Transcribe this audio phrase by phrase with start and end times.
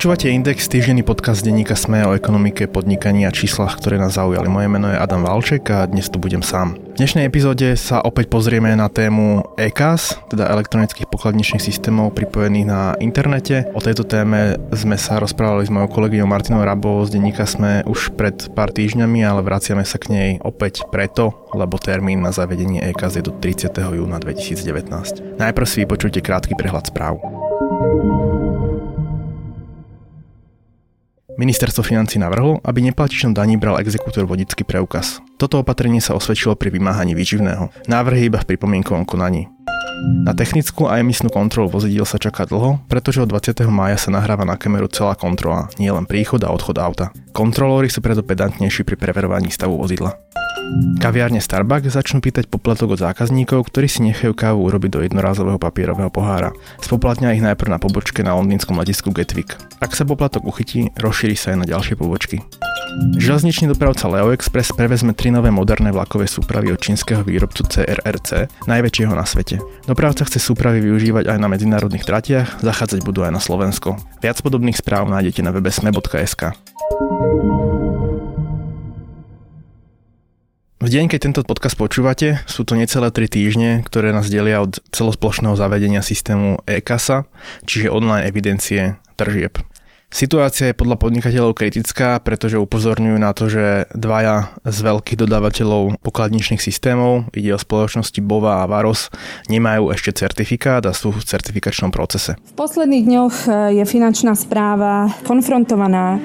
[0.00, 4.48] Počúvate Index, týždenný podcast denníka Sme o ekonomike, podnikaní a číslach, ktoré nás zaujali.
[4.48, 6.72] Moje meno je Adam Valček a dnes tu budem sám.
[6.72, 12.96] V dnešnej epizóde sa opäť pozrieme na tému ECAS, teda elektronických pokladničných systémov pripojených na
[12.96, 13.68] internete.
[13.76, 18.16] O tejto téme sme sa rozprávali s mojou kolegyňou Martinou Rabovou z denníka Sme už
[18.16, 23.20] pred pár týždňami, ale vraciame sa k nej opäť preto, lebo termín na zavedenie ECAS
[23.20, 23.68] je do 30.
[23.76, 25.36] júna 2019.
[25.36, 27.20] Najprv si vypočujte krátky prehľad správ.
[31.40, 35.24] Ministerstvo financí navrhlo, aby neplatičom daní bral exekútor vodický preukaz.
[35.40, 37.72] Toto opatrenie sa osvedčilo pri vymáhaní výživného.
[37.88, 39.48] Návrhy iba v pripomienkovom konaní.
[40.28, 43.56] Na technickú a emisnú kontrolu vozidiel sa čaká dlho, pretože od 20.
[43.72, 47.08] mája sa nahráva na kameru celá kontrola, nielen príchod a odchod auta.
[47.32, 50.20] Kontrolóri sú preto pedantnejší pri preverovaní stavu vozidla.
[51.00, 56.12] Kaviárne Starbucks začnú pýtať poplatok od zákazníkov, ktorí si nechajú kávu urobiť do jednorázového papierového
[56.12, 56.52] pohára.
[56.78, 59.56] Spoplatnia ich najprv na pobočke na londýnskom letisku Gatwick.
[59.80, 62.44] Ak sa poplatok uchytí, rozšíri sa aj na ďalšie pobočky.
[63.16, 69.14] Železničný dopravca Leo Express prevezme tri nové moderné vlakové súpravy od čínskeho výrobcu CRRC, najväčšieho
[69.14, 69.62] na svete.
[69.86, 73.96] Dopravca chce súpravy využívať aj na medzinárodných tratiach, zachádzať budú aj na Slovensko.
[74.20, 76.52] Viac podobných správ nájdete na webe sme.sk.
[80.80, 84.80] V deň, keď tento podcast počúvate, sú to necelé 3 týždne, ktoré nás delia od
[84.96, 87.28] celosplošného zavedenia systému e-kasa,
[87.68, 89.60] čiže online evidencie tržieb.
[90.10, 96.58] Situácia je podľa podnikateľov kritická, pretože upozorňujú na to, že dvaja z veľkých dodávateľov pokladničných
[96.58, 99.06] systémov, ide o spoločnosti Bova a Varos,
[99.46, 102.34] nemajú ešte certifikát a sú v certifikačnom procese.
[102.42, 106.18] V posledných dňoch e, je finančná správa konfrontovaná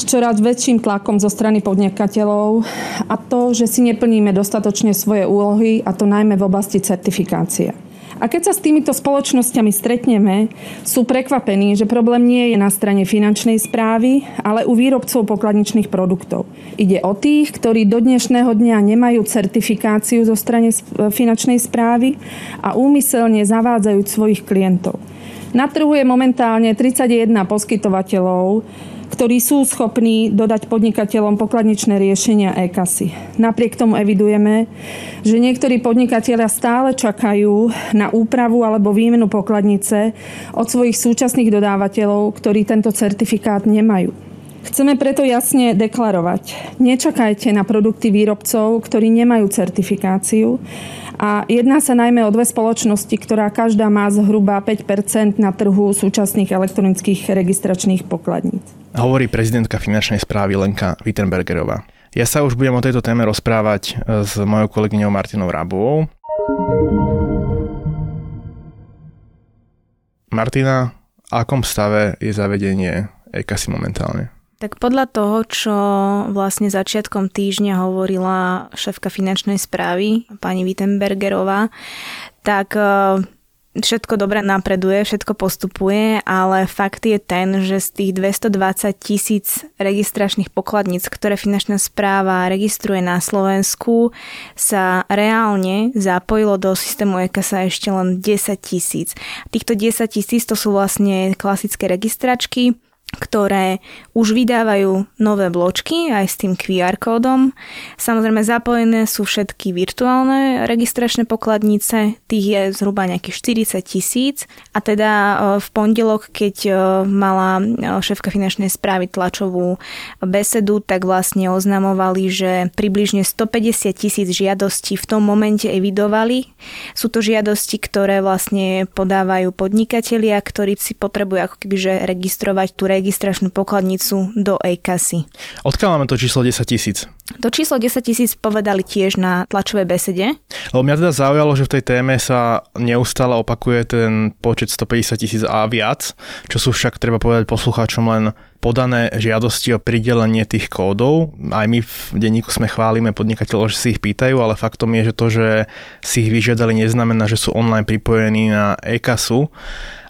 [0.00, 2.64] s čoraz väčším tlakom zo strany podnikateľov
[3.04, 7.89] a to, že si neplníme dostatočne svoje úlohy a to najmä v oblasti certifikácie.
[8.20, 10.52] A keď sa s týmito spoločnosťami stretneme,
[10.84, 16.44] sú prekvapení, že problém nie je na strane finančnej správy, ale u výrobcov pokladničných produktov.
[16.76, 20.68] Ide o tých, ktorí do dnešného dňa nemajú certifikáciu zo strany
[21.10, 22.20] finančnej správy
[22.60, 25.00] a úmyselne zavádzajú svojich klientov.
[25.50, 28.62] Na trhu je momentálne 31 poskytovateľov,
[29.10, 33.10] ktorí sú schopní dodať podnikateľom pokladničné riešenia e-kasy.
[33.34, 34.70] Napriek tomu evidujeme,
[35.26, 37.66] že niektorí podnikatelia stále čakajú
[37.98, 40.14] na úpravu alebo výmenu pokladnice
[40.54, 44.14] od svojich súčasných dodávateľov, ktorí tento certifikát nemajú.
[44.60, 50.62] Chceme preto jasne deklarovať, nečakajte na produkty výrobcov, ktorí nemajú certifikáciu
[51.20, 56.48] a jedná sa najmä o dve spoločnosti, ktorá každá má zhruba 5% na trhu súčasných
[56.48, 61.86] elektronických registračných pokladníc hovorí prezidentka finančnej správy Lenka Wittenbergerová.
[62.10, 66.10] Ja sa už budem o tejto téme rozprávať e, s mojou kolegyňou Martinou Rábovou.
[70.34, 70.94] Martina,
[71.30, 74.39] v akom stave je zavedenie EKASI momentálne?
[74.60, 75.76] Tak podľa toho, čo
[76.36, 81.72] vlastne začiatkom týždňa hovorila šéfka finančnej správy, pani Wittenbergerová,
[82.44, 83.24] tak e,
[83.80, 90.52] všetko dobre napreduje, všetko postupuje, ale fakt je ten, že z tých 220 tisíc registračných
[90.52, 94.12] pokladníc, ktoré finančná správa registruje na Slovensku,
[94.60, 99.16] sa reálne zapojilo do systému EKSA ešte len 10 tisíc.
[99.48, 102.76] Týchto 10 tisíc to sú vlastne klasické registračky,
[103.10, 103.82] ktoré
[104.14, 107.50] už vydávajú nové bločky aj s tým QR kódom.
[107.98, 115.10] Samozrejme zapojené sú všetky virtuálne registračné pokladnice, tých je zhruba nejakých 40 tisíc a teda
[115.10, 116.72] e, v pondelok, keď e,
[117.06, 117.64] mala e,
[117.98, 119.82] šéfka finančnej správy tlačovú
[120.22, 126.46] besedu, tak vlastne oznamovali, že približne 150 tisíc žiadostí v tom momente evidovali.
[126.94, 132.84] Sú to žiadosti, ktoré vlastne podávajú podnikatelia, ktorí si potrebujú ako keby že registrovať tú
[133.00, 135.24] registračnú pokladnicu do e-kasy.
[135.64, 137.08] Odkiaľ máme to číslo 10 tisíc?
[137.40, 140.36] To číslo 10 tisíc povedali tiež na tlačovej besede.
[140.74, 144.10] Lebo mňa teda zaujalo, že v tej téme sa neustále opakuje ten
[144.42, 146.12] počet 150 tisíc a viac,
[146.50, 148.24] čo sú však, treba povedať poslucháčom, len
[148.60, 151.32] podané žiadosti o pridelenie tých kódov.
[151.54, 155.14] Aj my v denníku sme chválime podnikateľov, že si ich pýtajú, ale faktom je, že
[155.16, 155.48] to, že
[156.04, 159.48] si ich vyžiadali, neznamená, že sú online pripojení na e-kasu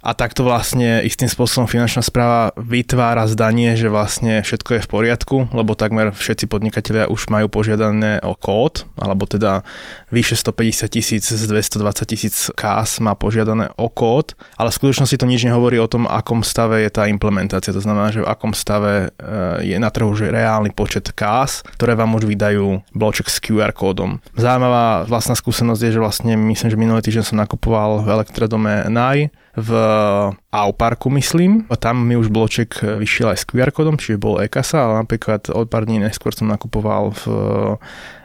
[0.00, 5.37] a takto vlastne istým spôsobom finančná správa vytvára zdanie, že vlastne všetko je v poriadku,
[5.52, 9.61] lebo takmer všetci podnikatelia už majú požiadané o kód, alebo teda
[10.08, 15.29] vyše 150 tisíc z 220 tisíc kás má požiadané o kód, ale v skutočnosti to
[15.29, 17.76] nič nehovorí o tom, akom stave je tá implementácia.
[17.76, 21.93] To znamená, že v akom stave e, je na trhu že reálny počet kás, ktoré
[21.93, 24.25] vám už vydajú bloček s QR kódom.
[24.32, 29.29] Zaujímavá vlastná skúsenosť je, že vlastne myslím, že minulý týždeň som nakupoval v elektrodome NAI
[29.56, 29.70] v
[30.55, 31.67] Auparku, myslím.
[31.82, 35.67] Tam mi už bloček vyšiel aj s QR kódom, čiže bol e-kasa, ale napríklad od
[35.67, 37.23] pár dní neskôr som nakupoval v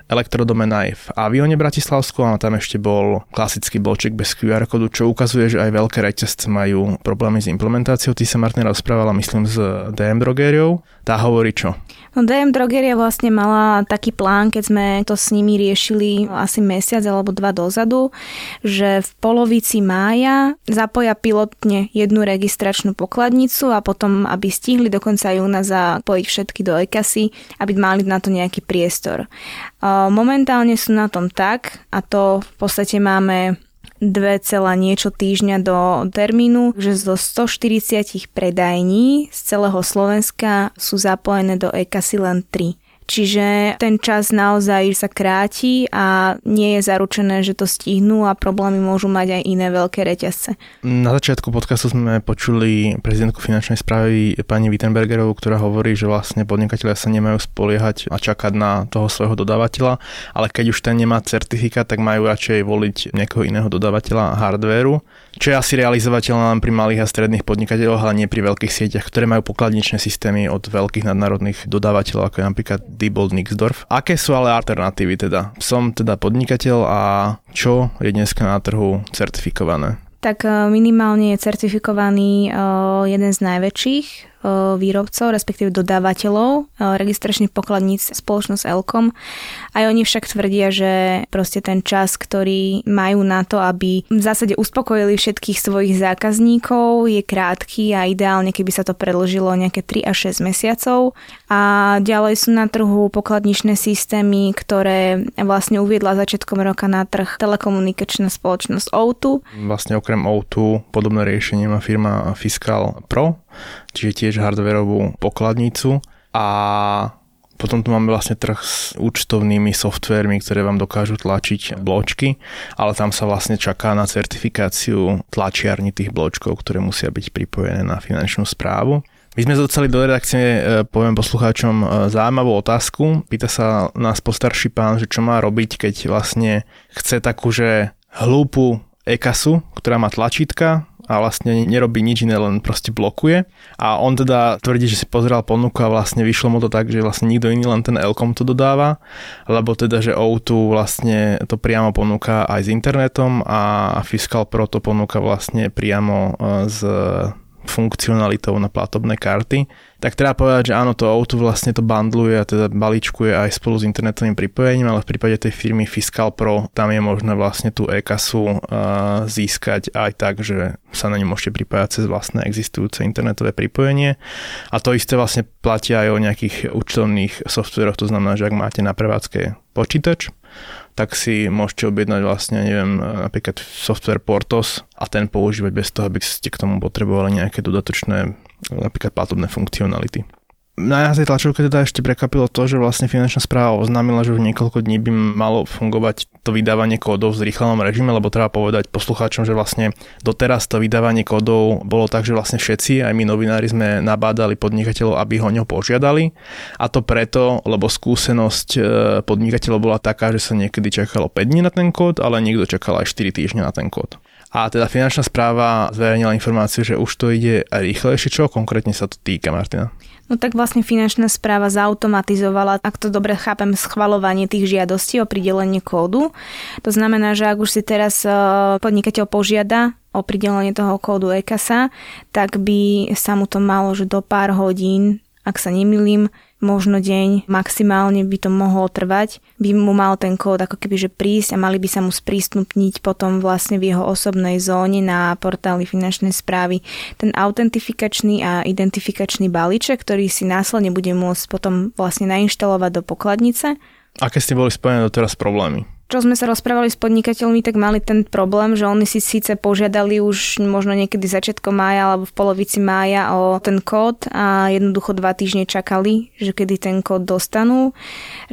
[0.05, 5.09] elektrodome aj v avióne Bratislavsku a tam ešte bol klasický bloček bez QR kódu, čo
[5.09, 8.13] ukazuje, že aj veľké reťazce majú problémy s implementáciou.
[8.13, 9.57] Ty sa Martina rozprávala, myslím, s
[9.93, 10.81] DM drogériou.
[11.05, 11.77] Tá hovorí čo?
[12.15, 17.03] No DM Drogeria vlastne mala taký plán, keď sme to s nimi riešili asi mesiac
[17.03, 18.15] alebo dva dozadu,
[18.63, 25.35] že v polovici mája zapoja pilotne jednu registračnú pokladnicu a potom, aby stihli do konca
[25.35, 29.27] júna zapojiť všetky do EKASy, aby mali na to nejaký priestor.
[30.11, 33.59] Momentálne sú na tom tak, a to v podstate máme
[34.03, 34.43] 2,
[34.75, 42.17] niečo týždňa do termínu, že zo 140 predajní z celého Slovenska sú zapojené do EKASY
[42.19, 42.84] len 3.
[43.05, 48.81] Čiže ten čas naozaj sa kráti a nie je zaručené, že to stihnú a problémy
[48.81, 50.57] môžu mať aj iné veľké reťazce.
[50.81, 56.97] Na začiatku podcastu sme počuli prezidentku finančnej správy pani Wittenbergerovú, ktorá hovorí, že vlastne podnikatelia
[56.97, 60.01] sa nemajú spoliehať a čakať na toho svojho dodávateľa,
[60.33, 65.05] ale keď už ten nemá certifikát, tak majú radšej voliť nejakého iného dodávateľa hardvéru
[65.35, 69.03] čo je asi realizovateľné len pri malých a stredných podnikateľoch, ale nie pri veľkých sieťach,
[69.11, 73.83] ktoré majú pokladničné systémy od veľkých nadnárodných dodávateľov, ako je napríklad Diebold Nixdorf.
[73.91, 75.51] Aké sú ale alternatívy teda?
[75.59, 77.01] Som teda podnikateľ a
[77.51, 79.99] čo je dneska na trhu certifikované?
[80.25, 82.55] Tak eh, minimálne je certifikovaný eh,
[83.11, 84.07] jeden z najväčších
[84.77, 89.09] výrobcov, respektíve dodávateľov registračných pokladníc spoločnosť Elkom.
[89.73, 90.91] Aj oni však tvrdia, že
[91.33, 97.25] proste ten čas, ktorý majú na to, aby v zásade uspokojili všetkých svojich zákazníkov, je
[97.25, 101.17] krátky a ideálne, keby sa to predložilo nejaké 3 až 6 mesiacov.
[101.49, 108.29] A ďalej sú na trhu pokladničné systémy, ktoré vlastne uviedla začiatkom roka na trh telekomunikačná
[108.29, 109.41] spoločnosť O2.
[109.65, 113.41] Vlastne okrem O2 podobné riešenie má firma Fiscal Pro,
[113.91, 116.03] čiže tiež hardwareovú pokladnicu
[116.35, 116.45] a
[117.55, 122.35] potom tu máme vlastne trh s účtovnými softvermi, ktoré vám dokážu tlačiť bločky,
[122.75, 128.03] ale tam sa vlastne čaká na certifikáciu tlačiarni tých bločkov, ktoré musia byť pripojené na
[128.03, 129.07] finančnú správu.
[129.35, 133.27] My sme doceli do redakcie, e, poviem poslucháčom, e, zaujímavú otázku.
[133.27, 136.63] Pýta sa nás postarší pán, že čo má robiť, keď vlastne
[136.95, 142.89] chce takú, že hlúpu e-kasu, ktorá má tlačítka, a vlastne nerobí nič iné, len proste
[142.89, 143.45] blokuje.
[143.77, 147.05] A on teda tvrdí, že si pozeral ponuku a vlastne vyšlo mu to tak, že
[147.05, 148.97] vlastne nikto iný, len ten Elkom to dodáva,
[149.45, 154.81] lebo teda, že O2 vlastne to priamo ponúka aj s internetom a Fiscal Pro to
[154.81, 156.79] ponúka vlastne priamo e, z
[157.67, 159.67] funkcionalitou na platobné karty,
[159.99, 163.81] tak treba povedať, že áno, to auto vlastne to bandluje a teda balíčkuje aj spolu
[163.81, 167.89] s internetovým pripojením, ale v prípade tej firmy Fiscal Pro tam je možné vlastne tú
[167.89, 168.61] e-kasu
[169.25, 174.21] získať aj tak, že sa na ňu môžete pripájať cez vlastné existujúce internetové pripojenie.
[174.69, 178.85] A to isté vlastne platia aj o nejakých účtovných softveroch, to znamená, že ak máte
[178.85, 180.29] na prevádzke počítač,
[180.95, 186.23] tak si môžete objednať vlastne, neviem, napríklad software Portos a ten používať bez toho, aby
[186.23, 188.31] ste k tomu potrebovali nejaké dodatočné
[188.71, 190.23] napríklad platobné funkcionality.
[190.75, 194.83] Na tej tlačovke teda ešte prekvapilo to, že vlastne finančná správa oznámila, že už niekoľko
[194.83, 199.55] dní by malo fungovať to vydávanie kódov v zrýchlenom režime, lebo treba povedať poslucháčom, že
[199.55, 204.59] vlastne doteraz to vydávanie kódov bolo tak, že vlastne všetci, aj my novinári sme nabádali
[204.59, 206.35] podnikateľov, aby ho ňo požiadali.
[206.75, 208.79] A to preto, lebo skúsenosť e,
[209.23, 212.99] podnikateľov bola taká, že sa niekedy čakalo 5 dní na ten kód, ale niekto čakal
[212.99, 214.19] aj 4 týždne na ten kód.
[214.51, 218.27] A teda finančná správa zverejnila informáciu, že už to ide rýchlejšie.
[218.27, 219.91] Čo konkrétne sa to týka, Martina?
[220.25, 225.85] No tak vlastne finančná správa zautomatizovala, ak to dobre chápem, schvalovanie tých žiadostí o pridelenie
[225.85, 226.33] kódu.
[226.81, 228.33] To znamená, že ak už si teraz e,
[228.81, 231.93] podnikateľ požiada o pridelenie toho kódu EKASA,
[232.33, 237.47] tak by sa mu to malo, že do pár hodín, ak sa nemýlim, možno deň,
[237.51, 241.61] maximálne by to mohlo trvať, by mu mal ten kód ako keby že prísť a
[241.61, 246.79] mali by sa mu sprístupniť potom vlastne v jeho osobnej zóne na portáli finančnej správy
[247.19, 253.75] ten autentifikačný a identifikačný balíček, ktorý si následne bude môcť potom vlastne nainštalovať do pokladnice.
[254.23, 255.94] Aké ste boli spojené doteraz problémy?
[256.05, 260.21] Čo sme sa rozprávali s podnikateľmi, tak mali ten problém, že oni si síce požiadali
[260.21, 265.33] už možno niekedy začiatkom mája alebo v polovici mája o ten kód a jednoducho dva
[265.33, 267.97] týždne čakali, že kedy ten kód dostanú,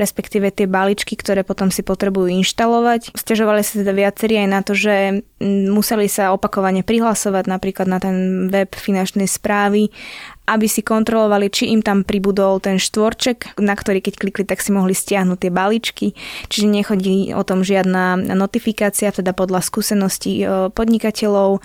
[0.01, 3.13] respektíve tie balíčky, ktoré potom si potrebujú inštalovať.
[3.13, 5.21] Sťažovali sa teda viacerí aj na to, že
[5.69, 9.93] museli sa opakovane prihlasovať napríklad na ten web finančnej správy
[10.47, 14.75] aby si kontrolovali, či im tam pribudol ten štvorček, na ktorý keď klikli, tak si
[14.75, 16.07] mohli stiahnuť tie balíčky.
[16.51, 21.63] Čiže nechodí o tom žiadna notifikácia, teda podľa skúseností e, podnikateľov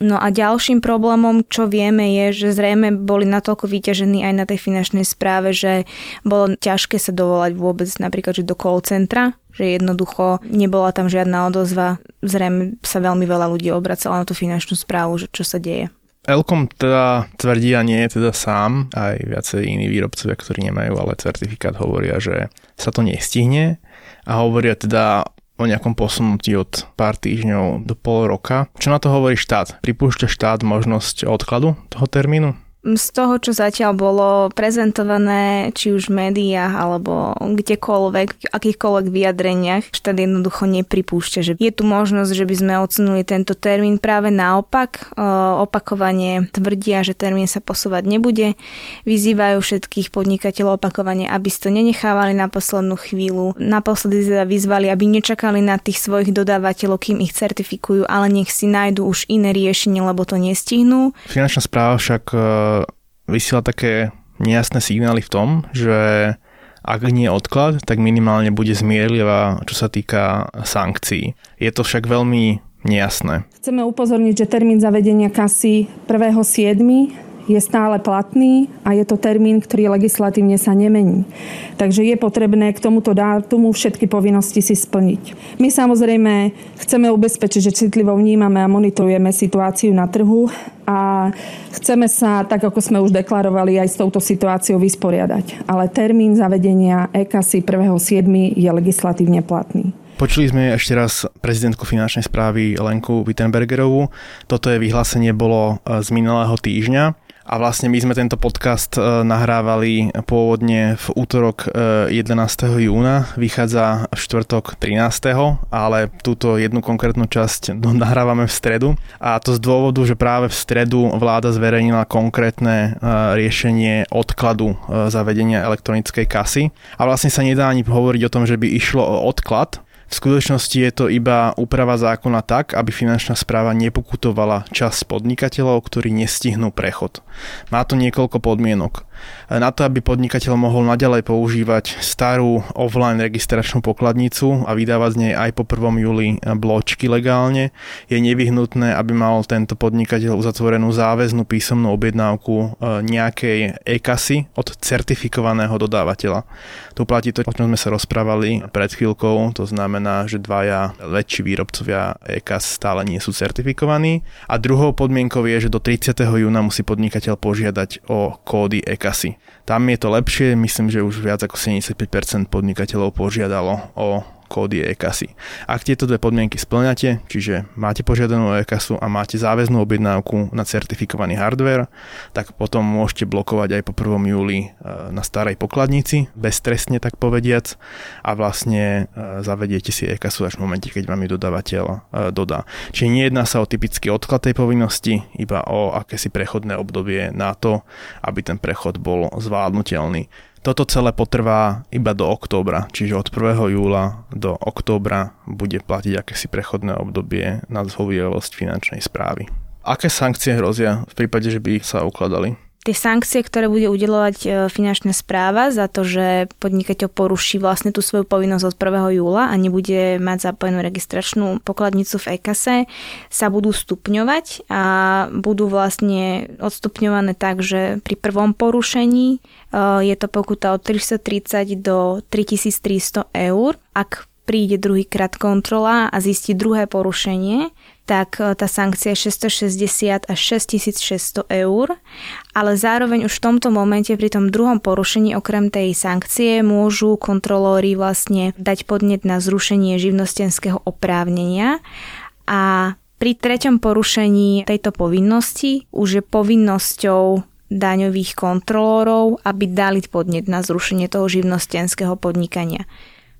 [0.00, 4.56] No a ďalším problémom, čo vieme, je, že zrejme boli natoľko vyťažení aj na tej
[4.56, 5.84] finančnej správe, že
[6.24, 11.52] bolo ťažké sa dovolať vôbec napríklad že do call centra, že jednoducho nebola tam žiadna
[11.52, 12.00] odozva.
[12.24, 15.92] Zrejme sa veľmi veľa ľudí obracalo na tú finančnú správu, že čo sa deje.
[16.22, 21.18] Elkom teda tvrdí a nie je teda sám, aj viacej iní výrobcovia, ktorí nemajú ale
[21.18, 22.46] certifikát, hovoria, že
[22.78, 23.82] sa to nestihne
[24.22, 25.26] a hovoria teda
[25.58, 28.70] o nejakom posunutí od pár týždňov do pol roka.
[28.78, 29.82] Čo na to hovorí štát?
[29.82, 32.54] Pripúšťa štát možnosť odkladu toho termínu?
[32.82, 39.94] Z toho, čo zatiaľ bolo prezentované, či už v médiách alebo kdekoľvek, v akýchkoľvek vyjadreniach,
[39.94, 44.02] štát jednoducho nepripúšťa, že je tu možnosť, že by sme odsunuli tento termín.
[44.02, 45.14] Práve naopak,
[45.62, 48.58] opakovane tvrdia, že termín sa posúvať nebude.
[49.06, 53.54] Vyzývajú všetkých podnikateľov opakovane, aby si to nenechávali na poslednú chvíľu.
[53.62, 58.66] Naposledy teda vyzvali, aby nečakali na tých svojich dodávateľov, kým ich certifikujú, ale nech si
[58.66, 61.14] nájdu už iné riešenie, lebo to nestihnú.
[61.30, 62.34] Finančná správa však
[63.32, 65.96] vysiela také nejasné signály v tom, že
[66.82, 71.38] ak nie odklad, tak minimálne bude zmierlivá, čo sa týka sankcií.
[71.62, 73.46] Je to však veľmi nejasné.
[73.62, 79.90] Chceme upozorniť, že termín zavedenia kasy 1.7 je stále platný a je to termín, ktorý
[79.98, 81.26] legislatívne sa nemení.
[81.78, 85.56] Takže je potrebné k tomuto dátumu všetky povinnosti si splniť.
[85.58, 90.46] My samozrejme chceme ubezpečiť, že citlivo vnímame a monitorujeme situáciu na trhu
[90.86, 91.30] a
[91.78, 95.66] chceme sa, tak ako sme už deklarovali, aj s touto situáciou vysporiadať.
[95.66, 98.26] Ale termín zavedenia EKASY 1.7.
[98.54, 99.94] je legislatívne platný.
[100.22, 104.06] Počuli sme ešte raz prezidentku finančnej správy Lenku Wittenbergerovú.
[104.46, 107.31] Toto je vyhlásenie bolo e, z minulého týždňa.
[107.42, 112.14] A vlastne my sme tento podcast e, nahrávali pôvodne v útorok 11.
[112.38, 115.58] E, júna, vychádza v štvrtok 13.
[115.74, 118.88] ale túto jednu konkrétnu časť nahrávame v stredu.
[119.18, 124.78] A to z dôvodu, že práve v stredu vláda zverejnila konkrétne e, riešenie odkladu
[125.10, 126.70] zavedenia elektronickej kasy.
[126.94, 129.81] A vlastne sa nedá ani hovoriť o tom, že by išlo o odklad,
[130.12, 136.12] v skutočnosti je to iba úprava zákona tak, aby finančná správa nepokutovala čas podnikateľov, ktorí
[136.12, 137.24] nestihnú prechod.
[137.72, 139.08] Má to niekoľko podmienok.
[139.52, 145.32] Na to, aby podnikateľ mohol naďalej používať starú offline registračnú pokladnicu a vydávať z nej
[145.36, 146.04] aj po 1.
[146.04, 147.70] júli bločky legálne,
[148.08, 152.66] je nevyhnutné, aby mal tento podnikateľ uzatvorenú záväznú písomnú objednávku e,
[153.06, 156.48] nejakej e-kasy od certifikovaného dodávateľa.
[156.92, 161.44] Tu platí to, o čom sme sa rozprávali pred chvíľkou, to znamená, že dvaja väčší
[161.44, 164.24] výrobcovia e-kas stále nie sú certifikovaní.
[164.48, 166.16] A druhou podmienkou je, že do 30.
[166.20, 169.36] júna musí podnikateľ požiadať o kódy e-kasy kasy.
[169.68, 175.32] Tam je to lepšie, myslím, že už viac ako 75% podnikateľov požiadalo o kódy e-kasy.
[175.64, 181.40] Ak tieto dve podmienky splňate, čiže máte požiadanú e-kasu a máte záväznú objednávku na certifikovaný
[181.40, 181.88] hardware,
[182.36, 184.28] tak potom môžete blokovať aj po 1.
[184.28, 187.80] júli e, na starej pokladnici, beztrestne tak povediac
[188.20, 191.96] a vlastne e, zavediete si e-kasu až v momente, keď vám ju dodávateľ e,
[192.28, 192.68] dodá.
[192.92, 197.80] Čiže nejedná sa o typický odklad tej povinnosti, iba o akési prechodné obdobie na to,
[198.20, 200.28] aby ten prechod bol zvládnutelný.
[200.62, 203.74] Toto celé potrvá iba do októbra, čiže od 1.
[203.74, 209.50] júla do októbra bude platiť akési prechodné obdobie na zhovievosť finančnej správy.
[209.82, 212.54] Aké sankcie hrozia v prípade, že by sa ukladali?
[212.82, 218.02] Tie sankcie, ktoré bude udelovať e, finančná správa za to, že podnikateľ poruší vlastne tú
[218.02, 219.18] svoju povinnosť od 1.
[219.22, 222.76] júla a nebude mať zapojenú registračnú pokladnicu v EKASE,
[223.30, 224.82] sa budú stupňovať a
[225.30, 229.38] budú vlastne odstupňované tak, že pri prvom porušení e,
[230.02, 233.78] je to pokuta od 330 do 3300 eur.
[233.94, 237.70] Ak príde druhýkrát kontrola a zistí druhé porušenie,
[238.04, 241.94] tak e, tá sankcia je 660 až 6600 eur,
[242.52, 247.94] ale zároveň už v tomto momente pri tom druhom porušení okrem tej sankcie môžu kontrolóri
[247.94, 251.78] vlastne dať podnet na zrušenie živnostenského oprávnenia
[252.50, 260.60] a pri treťom porušení tejto povinnosti už je povinnosťou daňových kontrolórov, aby dali podnet na
[260.60, 262.84] zrušenie toho živnostenského podnikania.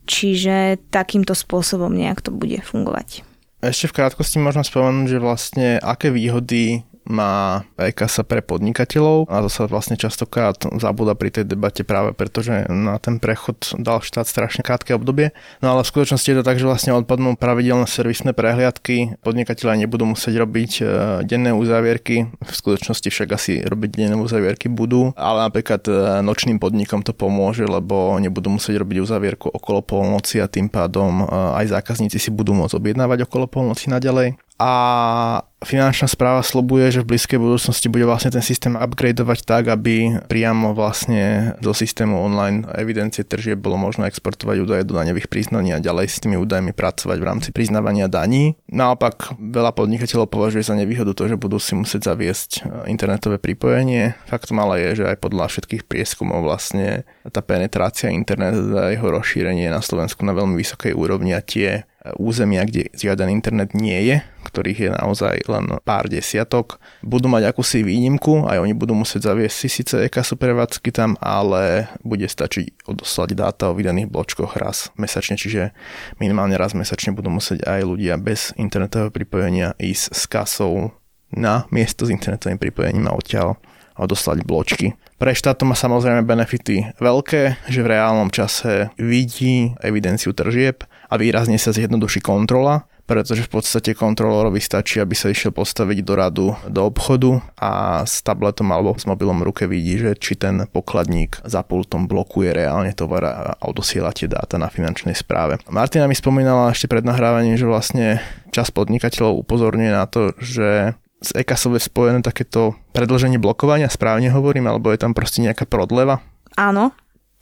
[0.06, 3.31] Čiže takýmto spôsobom nejak to bude fungovať.
[3.62, 9.50] Ešte v krátkosti možno spomenúť, že vlastne aké výhody má e-kasa pre podnikateľov a to
[9.50, 14.26] sa vlastne častokrát zabúda pri tej debate práve preto, že na ten prechod dal štát
[14.26, 15.34] strašne krátke obdobie.
[15.60, 20.06] No ale v skutočnosti je to tak, že vlastne odpadnú pravidelné servisné prehliadky, podnikatelia nebudú
[20.06, 20.82] musieť robiť e,
[21.26, 25.92] denné uzávierky, v skutočnosti však asi robiť denné uzávierky budú, ale napríklad e,
[26.22, 31.34] nočným podnikom to pomôže, lebo nebudú musieť robiť uzávierku okolo polnoci a tým pádom e,
[31.58, 34.38] aj zákazníci si budú môcť objednávať okolo polnoci naďalej.
[34.62, 40.22] A finančná správa slobuje, že v blízkej budúcnosti bude vlastne ten systém upgradeovať tak, aby
[40.30, 45.82] priamo vlastne do systému online evidencie tržieb bolo možno exportovať údaje do daňových priznaní a
[45.82, 48.54] ďalej s tými údajmi pracovať v rámci priznávania daní.
[48.70, 52.50] Naopak veľa podnikateľov považuje za nevýhodu to, že budú si musieť zaviesť
[52.86, 54.14] internetové pripojenie.
[54.30, 59.70] Faktom ale je, že aj podľa všetkých prieskumov vlastne tá penetrácia internetu a jeho rozšírenie
[59.70, 61.86] na Slovensku na veľmi vysokej úrovni a tie
[62.18, 67.86] územia, kde žiaden internet nie je, ktorých je naozaj len pár desiatok, budú mať akúsi
[67.86, 73.38] výnimku, aj oni budú musieť zaviesť si síce EKSu prevádzky tam, ale bude stačiť odoslať
[73.38, 75.70] dáta o vydaných bločkoch raz mesačne, čiže
[76.18, 80.90] minimálne raz mesačne budú musieť aj ľudia bez internetového pripojenia ísť s kasou
[81.32, 83.56] na miesto s internetovým pripojením a odtiaľ
[84.04, 84.98] odoslať bločky.
[85.16, 91.14] Pre štát to má samozrejme benefity veľké, že v reálnom čase vidí evidenciu tržieb a
[91.14, 96.46] výrazne sa zjednoduší kontrola, pretože v podstate kontrolorovi stačí, aby sa išiel postaviť do radu
[96.70, 101.42] do obchodu a s tabletom alebo s mobilom v ruke vidí, že či ten pokladník
[101.44, 103.34] za pultom blokuje reálne tovar a
[103.66, 105.60] odosiela tie dáta na finančnej správe.
[105.68, 108.22] Martina mi spomínala ešte pred nahrávaním, že vlastne
[108.54, 114.68] čas podnikateľov upozorňuje na to, že z EKSov je spojené takéto predlženie blokovania, správne hovorím,
[114.68, 116.20] alebo je tam proste nejaká prodleva?
[116.58, 116.92] Áno,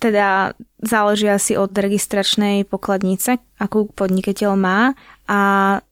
[0.01, 4.97] teda záleží asi od registračnej pokladnice, akú podnikateľ má
[5.29, 5.41] a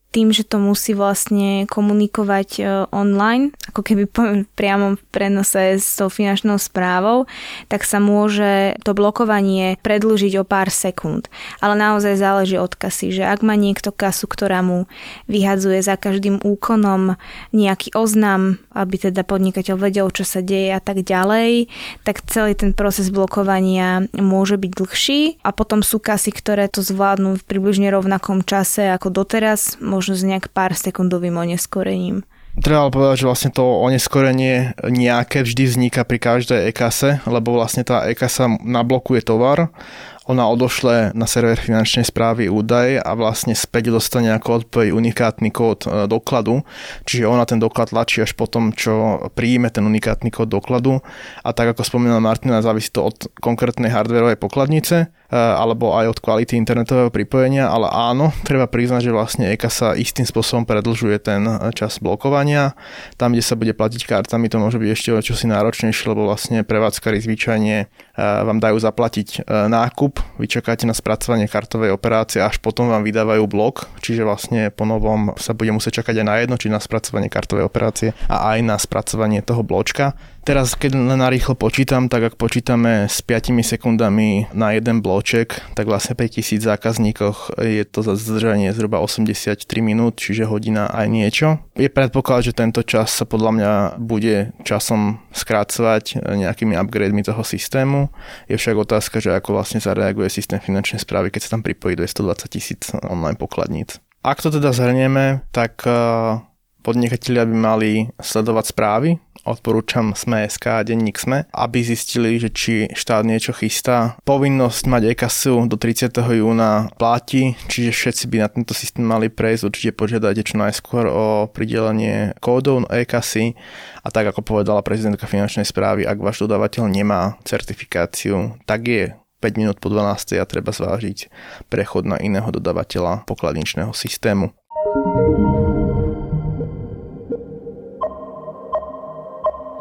[0.09, 6.09] tým, že to musí vlastne komunikovať e, online, ako keby v priamom prenose s tou
[6.09, 7.29] finančnou správou,
[7.69, 11.29] tak sa môže to blokovanie predlžiť o pár sekúnd.
[11.61, 14.89] Ale naozaj záleží od kasy, že ak má niekto kasu, ktorá mu
[15.29, 17.21] vyhadzuje za každým úkonom
[17.53, 21.69] nejaký oznam, aby teda podnikateľ vedel, čo sa deje a tak ďalej,
[22.09, 27.37] tak celý ten proces blokovania môže byť dlhší a potom sú kasy, ktoré to zvládnu
[27.37, 32.23] v približne rovnakom čase ako doteraz, možno s nejak pár sekundovým oneskorením.
[32.59, 38.07] Treba povedať, že vlastne to oneskorenie nejaké vždy vzniká pri každej e-kase, lebo vlastne tá
[38.11, 39.71] e-kasa nablokuje tovar
[40.29, 45.89] ona odošle na server finančnej správy údaj a vlastne späť dostane ako odpoveď unikátny kód
[45.89, 46.69] e, dokladu,
[47.09, 51.01] čiže ona ten doklad tlačí až potom, čo príjme ten unikátny kód dokladu.
[51.41, 56.19] A tak ako spomínala Martina, závisí to od konkrétnej hardwareovej pokladnice e, alebo aj od
[56.21, 61.41] kvality internetového pripojenia, ale áno, treba priznať, že vlastne EKA sa istým spôsobom predlžuje ten
[61.73, 62.77] čas blokovania.
[63.17, 66.69] Tam, kde sa bude platiť kartami, to môže byť ešte o čosi náročnejšie, lebo vlastne
[66.69, 67.87] prevádzkari zvyčajne e,
[68.21, 73.91] vám dajú zaplatiť nákup vy čakáte na spracovanie kartovej operácie, až potom vám vydávajú blok,
[73.99, 77.67] čiže vlastne po novom sa bude musieť čakať aj na jedno, či na spracovanie kartovej
[77.67, 80.15] operácie a aj na spracovanie toho bločka.
[80.49, 85.85] Teraz, keď len narýchlo počítam, tak ak počítame s 5 sekundami na jeden bloček, tak
[85.85, 91.61] vlastne pri zákazníkoch je to za zdržanie zhruba 83 minút, čiže hodina aj niečo.
[91.77, 98.09] Je predpoklad, že tento čas sa podľa mňa bude časom skrácovať nejakými upgrademi toho systému.
[98.49, 102.49] Je však otázka, že ako vlastne zareaguje systém finančnej správy, keď sa tam pripojí 220
[102.49, 104.01] tisíc online pokladníc.
[104.25, 106.41] Ak to teda zhrnieme, tak eh,
[106.89, 113.25] podnikatelia by mali sledovať správy odporúčam SME.sk a denník SME, aby zistili, že či štát
[113.25, 114.21] niečo chystá.
[114.29, 116.13] Povinnosť mať EKASu do 30.
[116.13, 121.27] júna platí, čiže všetci by na tento systém mali prejsť, určite požiadajte čo najskôr o
[121.49, 123.57] pridelenie kódov EKASy
[124.05, 129.05] a tak ako povedala prezidentka finančnej správy, ak váš dodávateľ nemá certifikáciu, tak je
[129.41, 130.43] 5 minút po 12.
[130.43, 131.31] a treba zvážiť
[131.71, 134.51] prechod na iného dodávateľa pokladničného systému.